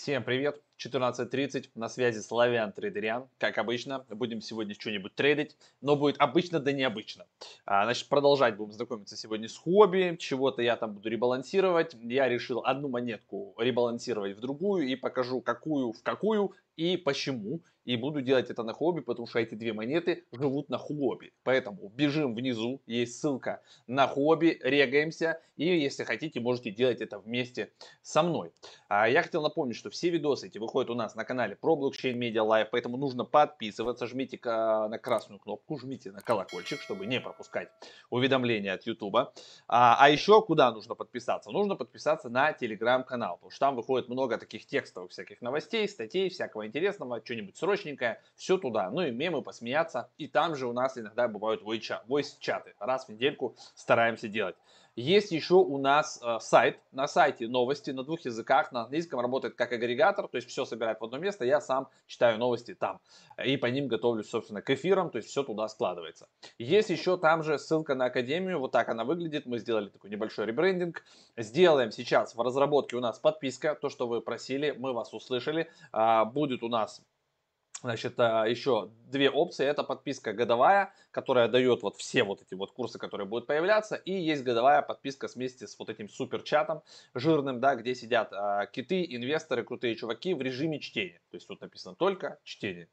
Всем 0.00 0.24
привет! 0.24 0.69
14.30, 0.84 1.70
на 1.74 1.88
связи 1.88 2.20
Славян 2.20 2.72
Трейдерян. 2.72 3.28
Как 3.38 3.58
обычно, 3.58 4.04
будем 4.08 4.40
сегодня 4.40 4.74
что-нибудь 4.74 5.14
трейдить, 5.14 5.56
но 5.82 5.94
будет 5.94 6.16
обычно 6.18 6.58
да 6.58 6.72
необычно. 6.72 7.26
А, 7.66 7.84
значит, 7.84 8.08
продолжать 8.08 8.56
будем 8.56 8.72
знакомиться 8.72 9.16
сегодня 9.16 9.48
с 9.48 9.56
хобби, 9.56 10.16
чего-то 10.18 10.62
я 10.62 10.76
там 10.76 10.94
буду 10.94 11.10
ребалансировать. 11.10 11.94
Я 12.00 12.28
решил 12.28 12.62
одну 12.64 12.88
монетку 12.88 13.54
ребалансировать 13.58 14.36
в 14.36 14.40
другую 14.40 14.88
и 14.88 14.96
покажу, 14.96 15.42
какую 15.42 15.92
в 15.92 16.02
какую 16.02 16.54
и 16.76 16.96
почему. 16.96 17.60
И 17.84 17.96
буду 17.96 18.20
делать 18.20 18.50
это 18.50 18.62
на 18.62 18.72
хобби, 18.72 19.00
потому 19.00 19.26
что 19.26 19.38
эти 19.38 19.54
две 19.54 19.72
монеты 19.72 20.24
живут 20.32 20.68
на 20.68 20.78
хобби. 20.78 21.32
Поэтому 21.42 21.88
бежим 21.88 22.34
внизу, 22.34 22.80
есть 22.86 23.18
ссылка 23.18 23.62
на 23.86 24.06
хобби, 24.06 24.58
регаемся. 24.62 25.40
И 25.56 25.64
если 25.64 26.04
хотите, 26.04 26.40
можете 26.40 26.70
делать 26.70 27.00
это 27.00 27.18
вместе 27.18 27.72
со 28.02 28.22
мной. 28.22 28.52
А 28.88 29.08
я 29.08 29.22
хотел 29.22 29.42
напомнить, 29.42 29.76
что 29.76 29.90
все 29.90 30.10
видосы 30.10 30.46
эти 30.46 30.58
выходят 30.58 30.69
у 30.74 30.94
нас 30.94 31.14
на 31.14 31.24
канале 31.24 31.56
про 31.56 31.76
блокчейн 31.76 32.20
Media 32.20 32.46
Live, 32.46 32.68
поэтому 32.70 32.96
нужно 32.96 33.24
подписываться, 33.24 34.06
жмите 34.06 34.38
на 34.44 34.98
красную 34.98 35.40
кнопку, 35.40 35.78
жмите 35.78 36.12
на 36.12 36.20
колокольчик, 36.20 36.80
чтобы 36.80 37.06
не 37.06 37.20
пропускать 37.20 37.68
уведомления 38.10 38.74
от 38.74 38.86
YouTube. 38.86 39.16
А, 39.68 39.96
а 39.98 40.08
еще 40.08 40.42
куда 40.42 40.70
нужно 40.70 40.94
подписаться? 40.94 41.50
Нужно 41.50 41.76
подписаться 41.76 42.28
на 42.28 42.52
телеграм-канал, 42.52 43.36
потому 43.36 43.50
что 43.50 43.60
там 43.60 43.76
выходит 43.76 44.08
много 44.08 44.38
таких 44.38 44.66
текстовых 44.66 45.10
всяких 45.10 45.42
новостей, 45.42 45.88
статей, 45.88 46.28
всякого 46.30 46.66
интересного, 46.66 47.20
что-нибудь 47.24 47.56
срочненькое, 47.56 48.20
все 48.36 48.56
туда. 48.56 48.90
Ну 48.90 49.02
и 49.02 49.10
мемы, 49.10 49.42
посмеяться. 49.42 50.10
И 50.18 50.28
там 50.28 50.54
же 50.54 50.66
у 50.66 50.72
нас 50.72 50.96
иногда 50.96 51.28
бывают 51.28 51.62
voice-чаты. 51.62 52.74
Раз 52.78 53.06
в 53.06 53.08
недельку 53.08 53.56
стараемся 53.74 54.28
делать. 54.28 54.56
Есть 54.96 55.30
еще 55.30 55.54
у 55.54 55.78
нас 55.78 56.20
э, 56.22 56.38
сайт. 56.40 56.78
На 56.92 57.06
сайте 57.06 57.46
новости 57.48 57.90
на 57.90 58.02
двух 58.02 58.24
языках. 58.24 58.72
На 58.72 58.82
английском 58.82 59.20
работает 59.20 59.54
как 59.54 59.72
агрегатор, 59.72 60.26
то 60.28 60.36
есть 60.36 60.48
все 60.48 60.64
собирает 60.64 61.00
в 61.00 61.04
одно 61.04 61.18
место. 61.18 61.44
Я 61.44 61.60
сам 61.60 61.88
читаю 62.06 62.38
новости 62.38 62.74
там. 62.74 63.00
И 63.44 63.56
по 63.56 63.66
ним 63.66 63.88
готовлюсь, 63.88 64.28
собственно, 64.28 64.62
к 64.62 64.70
эфирам, 64.70 65.10
то 65.10 65.18
есть 65.18 65.28
все 65.28 65.42
туда 65.42 65.68
складывается. 65.68 66.28
Есть 66.58 66.90
еще 66.90 67.16
там 67.16 67.42
же 67.42 67.58
ссылка 67.58 67.94
на 67.94 68.06
академию. 68.06 68.58
Вот 68.58 68.72
так 68.72 68.88
она 68.88 69.04
выглядит. 69.04 69.46
Мы 69.46 69.58
сделали 69.58 69.88
такой 69.88 70.10
небольшой 70.10 70.46
ребрендинг. 70.46 71.04
Сделаем 71.36 71.92
сейчас 71.92 72.34
в 72.34 72.40
разработке 72.40 72.96
у 72.96 73.00
нас 73.00 73.18
подписка. 73.18 73.74
То, 73.74 73.88
что 73.88 74.08
вы 74.08 74.20
просили, 74.20 74.74
мы 74.76 74.92
вас 74.92 75.14
услышали. 75.14 75.70
А, 75.92 76.24
будет 76.24 76.62
у 76.62 76.68
нас 76.68 77.02
Значит, 77.80 78.20
а, 78.20 78.44
еще 78.44 78.90
две 79.10 79.30
опции. 79.30 79.66
Это 79.66 79.82
подписка 79.82 80.32
годовая, 80.32 80.92
которая 81.10 81.48
дает 81.48 81.82
вот 81.82 81.96
все 81.96 82.24
вот 82.24 82.42
эти 82.42 82.54
вот 82.54 82.72
курсы, 82.72 82.98
которые 82.98 83.26
будут 83.26 83.46
появляться. 83.46 83.96
И 83.96 84.12
есть 84.12 84.42
годовая 84.42 84.82
подписка 84.82 85.28
вместе 85.34 85.66
с 85.66 85.78
вот 85.78 85.88
этим 85.88 86.08
супер 86.08 86.42
чатом 86.42 86.82
жирным, 87.14 87.60
да, 87.60 87.74
где 87.74 87.94
сидят 87.94 88.32
а, 88.32 88.66
киты, 88.66 89.04
инвесторы, 89.08 89.64
крутые 89.64 89.96
чуваки 89.96 90.34
в 90.34 90.42
режиме 90.42 90.78
чтения. 90.78 91.20
То 91.30 91.36
есть 91.36 91.46
тут 91.46 91.60
написано 91.60 91.94
только 91.94 92.38
чтение. 92.44 92.88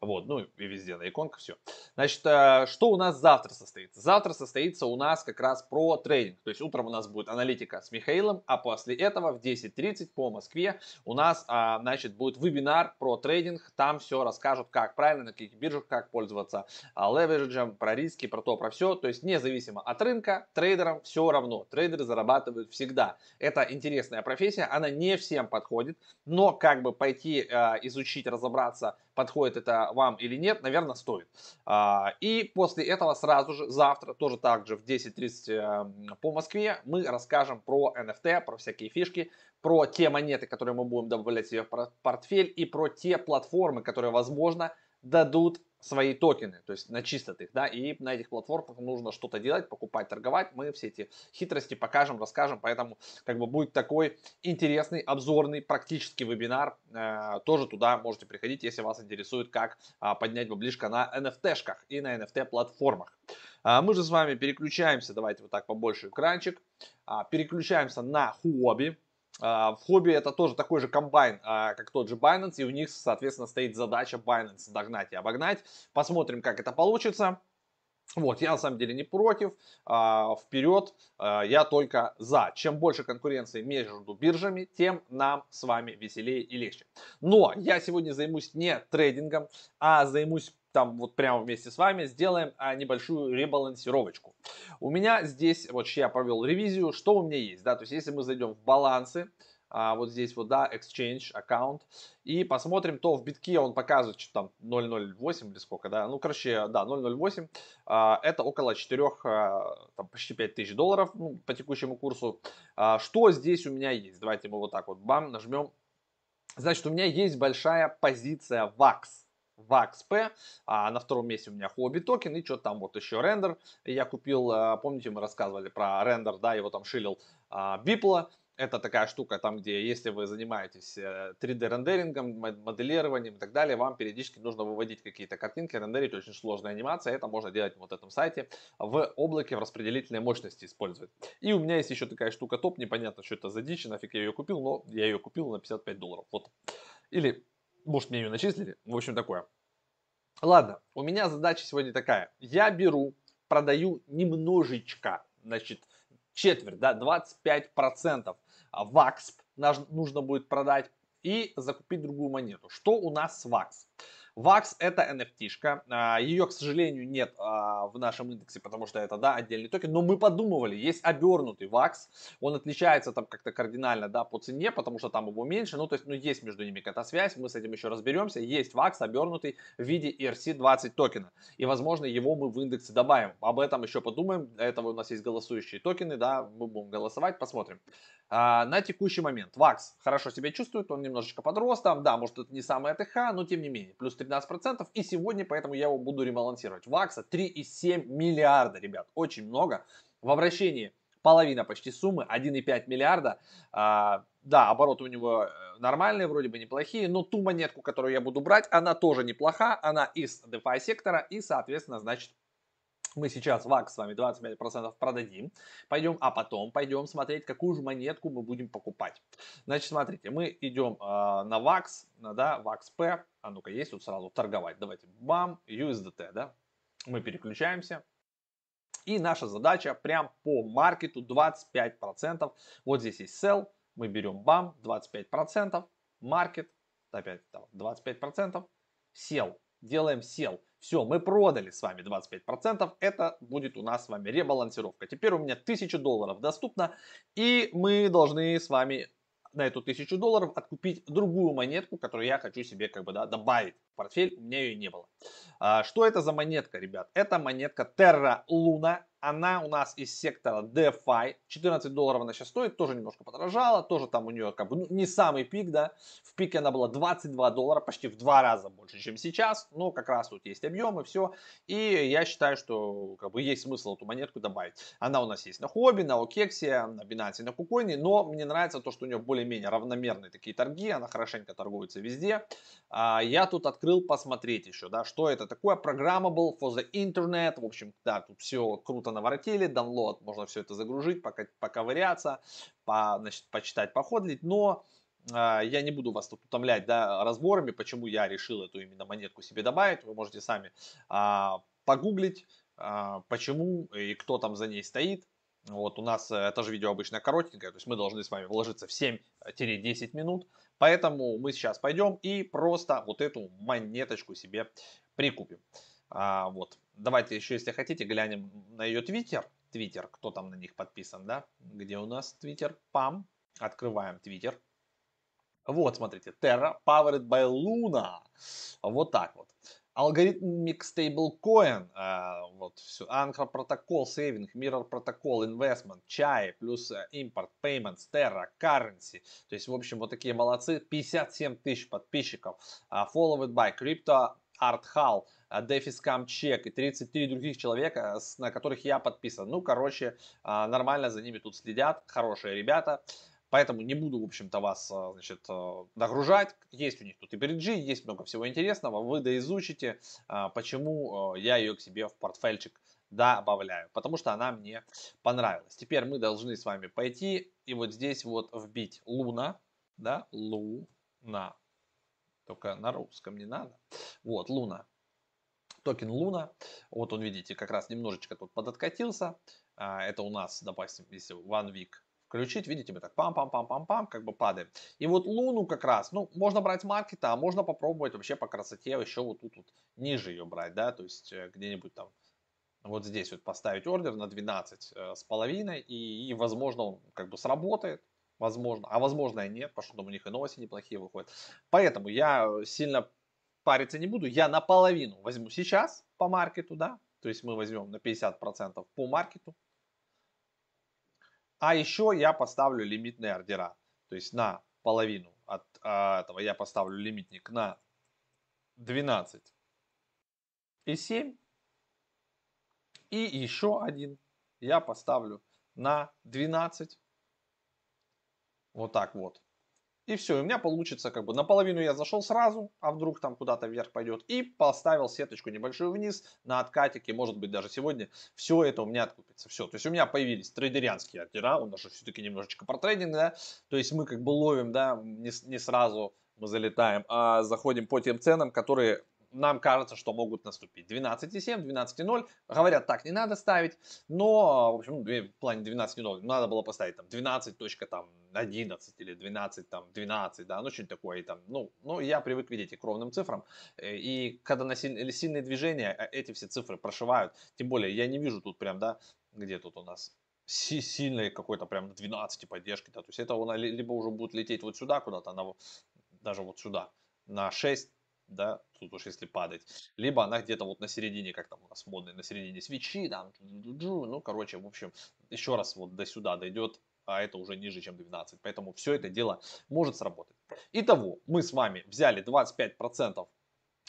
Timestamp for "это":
23.38-23.66, 29.58-29.90, 70.12-70.32, 76.60-76.72, 108.22-108.42, 128.60-128.78, 137.14-137.26, 143.34-143.48, 164.78-165.02, 168.98-169.18, 192.38-192.54, 243.00-243.36, 256.06-256.22, 257.12-257.38, 285.28-285.46, 290.60-290.74, 306.30-306.62, 380.04-380.22, 438.64-438.82, 473.20-473.34, 487.22-487.38, 488.94-489.08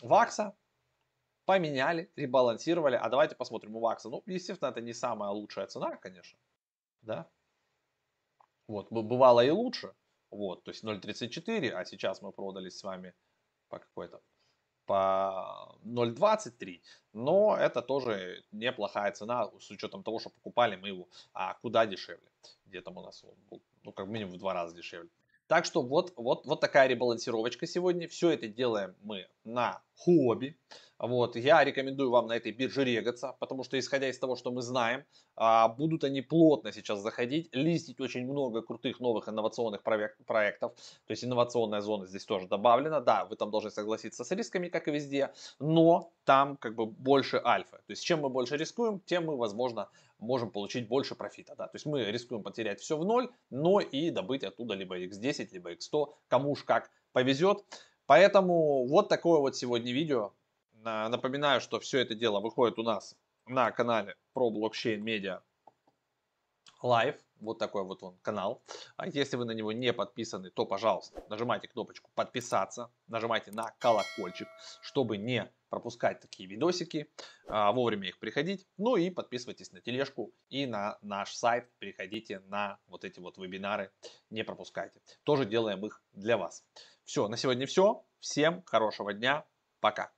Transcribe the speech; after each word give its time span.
вакса, 0.02 0.56
поменяли, 1.46 2.12
ребалансировали, 2.16 2.96
а 2.96 3.10
давайте 3.10 3.36
посмотрим 3.36 3.76
у 3.76 3.80
вакса, 3.80 4.10
ну, 4.10 4.24
естественно, 4.26 4.70
это 4.70 4.82
не 4.82 4.94
самая 4.94 5.30
лучшая 5.30 5.68
цена, 5.68 5.96
конечно, 5.98 6.40
да? 7.02 7.30
Вот, 8.68 8.92
бывало 8.92 9.46
и 9.46 9.50
лучше, 9.50 9.94
вот, 10.30 10.64
то 10.64 10.72
есть 10.72 10.84
0.34, 10.84 11.70
а 11.72 11.86
сейчас 11.86 12.22
мы 12.22 12.32
продались 12.32 12.78
с 12.78 12.84
вами 12.84 13.14
по 13.72 13.80
какой-то 13.80 14.22
по 14.86 15.78
0.23, 15.86 16.82
но 17.14 17.56
это 17.58 17.82
тоже 17.82 18.44
неплохая 18.52 19.12
цена 19.14 19.50
с 19.60 19.72
учетом 19.72 20.04
того, 20.04 20.20
что 20.20 20.30
покупали 20.30 20.76
мы 20.76 20.90
его 20.90 21.08
а 21.34 21.54
куда 21.62 21.86
дешевле. 21.86 22.30
Где 22.66 22.82
там 22.82 22.98
у 22.98 23.02
нас 23.02 23.24
он 23.24 23.36
был, 23.50 23.62
ну 23.84 23.94
как 23.94 24.08
минимум 24.08 24.34
в 24.34 24.38
два 24.38 24.54
раза 24.54 24.76
дешевле. 24.76 25.10
Так 25.48 25.66
что 25.66 25.82
вот, 25.82 26.14
вот, 26.16 26.46
вот 26.46 26.62
такая 26.62 26.88
ребалансировочка 26.88 27.68
сегодня. 27.68 28.08
Все 28.08 28.30
это 28.30 28.48
делаем 28.48 28.96
мы 29.02 29.28
на 29.44 29.82
хобби. 29.96 30.58
Вот, 31.02 31.36
я 31.36 31.64
рекомендую 31.64 32.12
вам 32.12 32.28
на 32.28 32.34
этой 32.34 32.52
бирже 32.52 32.84
регаться, 32.84 33.36
потому 33.40 33.64
что 33.64 33.80
исходя 33.80 34.08
из 34.08 34.20
того, 34.20 34.36
что 34.36 34.52
мы 34.52 34.62
знаем, 34.62 35.04
а, 35.36 35.68
будут 35.68 36.04
они 36.04 36.22
плотно 36.22 36.72
сейчас 36.72 37.00
заходить, 37.00 37.50
листить 37.54 38.00
очень 38.00 38.24
много 38.28 38.62
крутых 38.62 39.00
новых 39.00 39.28
инновационных 39.28 39.82
проектов, 39.82 40.76
то 40.76 41.12
есть 41.12 41.24
инновационная 41.24 41.82
зона 41.82 42.06
здесь 42.06 42.24
тоже 42.26 42.48
добавлена, 42.48 43.02
да, 43.02 43.26
вы 43.26 43.36
там 43.36 43.50
должны 43.50 43.72
согласиться 43.72 44.24
с 44.24 44.30
рисками, 44.30 44.70
как 44.70 44.88
и 44.88 44.92
везде, 44.92 45.34
но 45.58 46.14
там 46.24 46.56
как 46.56 46.76
бы 46.76 46.86
больше 46.86 47.42
альфа, 47.44 47.78
то 47.78 47.92
есть 47.92 48.04
чем 48.04 48.20
мы 48.20 48.30
больше 48.30 48.56
рискуем, 48.56 49.00
тем 49.00 49.26
мы, 49.26 49.38
возможно, 49.38 49.90
можем 50.20 50.52
получить 50.52 50.88
больше 50.88 51.16
профита, 51.16 51.56
да, 51.56 51.66
то 51.66 51.78
есть 51.78 51.88
мы 51.88 52.04
рискуем 52.12 52.44
потерять 52.44 52.80
все 52.80 52.96
в 52.96 53.04
ноль, 53.04 53.32
но 53.50 53.80
и 53.80 54.12
добыть 54.12 54.44
оттуда 54.44 54.76
либо 54.76 55.00
x10, 55.00 55.48
либо 55.52 55.74
x100, 55.74 56.14
кому 56.28 56.52
уж 56.52 56.64
как 56.64 56.92
повезет, 57.12 57.66
поэтому 58.06 58.86
вот 58.86 59.10
такое 59.10 59.40
вот 59.40 59.56
сегодня 59.56 59.92
видео, 59.94 60.34
Напоминаю, 60.84 61.62
что 61.62 61.80
все 61.80 62.00
это 62.00 62.16
дело 62.16 62.40
выходит 62.40 62.80
у 62.80 62.84
нас 62.84 63.16
на 63.46 63.72
канале 63.72 64.16
про 64.34 64.50
блокчейн 64.50 65.04
медиа 65.04 65.42
Live. 66.84 67.20
Вот 67.40 67.60
такой 67.60 67.84
вот 67.84 68.02
он 68.02 68.18
канал. 68.22 68.64
А 68.98 69.08
если 69.08 69.36
вы 69.36 69.46
на 69.46 69.52
него 69.52 69.72
не 69.72 69.94
подписаны, 69.94 70.50
то, 70.50 70.66
пожалуйста, 70.66 71.24
нажимайте 71.30 71.68
кнопочку 71.68 72.10
подписаться, 72.16 72.92
нажимайте 73.08 73.52
на 73.52 73.72
колокольчик, 73.80 74.48
чтобы 74.82 75.18
не 75.18 75.52
пропускать 75.70 76.20
такие 76.20 76.50
видосики, 76.50 77.12
а, 77.48 77.72
вовремя 77.72 78.08
их 78.10 78.20
приходить. 78.20 78.68
Ну 78.78 78.96
и 78.96 79.10
подписывайтесь 79.10 79.72
на 79.72 79.82
тележку 79.82 80.34
и 80.50 80.66
на 80.66 80.98
наш 81.02 81.34
сайт. 81.34 81.70
Переходите 81.78 82.40
на 82.48 82.80
вот 82.88 83.06
эти 83.06 83.20
вот 83.20 83.38
вебинары, 83.38 83.92
не 84.30 84.44
пропускайте. 84.44 85.02
Тоже 85.24 85.46
делаем 85.46 85.86
их 85.86 86.04
для 86.14 86.38
вас. 86.38 86.64
Все, 87.04 87.28
на 87.28 87.38
сегодня 87.38 87.68
все. 87.68 88.04
Всем 88.20 88.64
хорошего 88.64 89.14
дня. 89.14 89.46
Пока. 89.80 90.12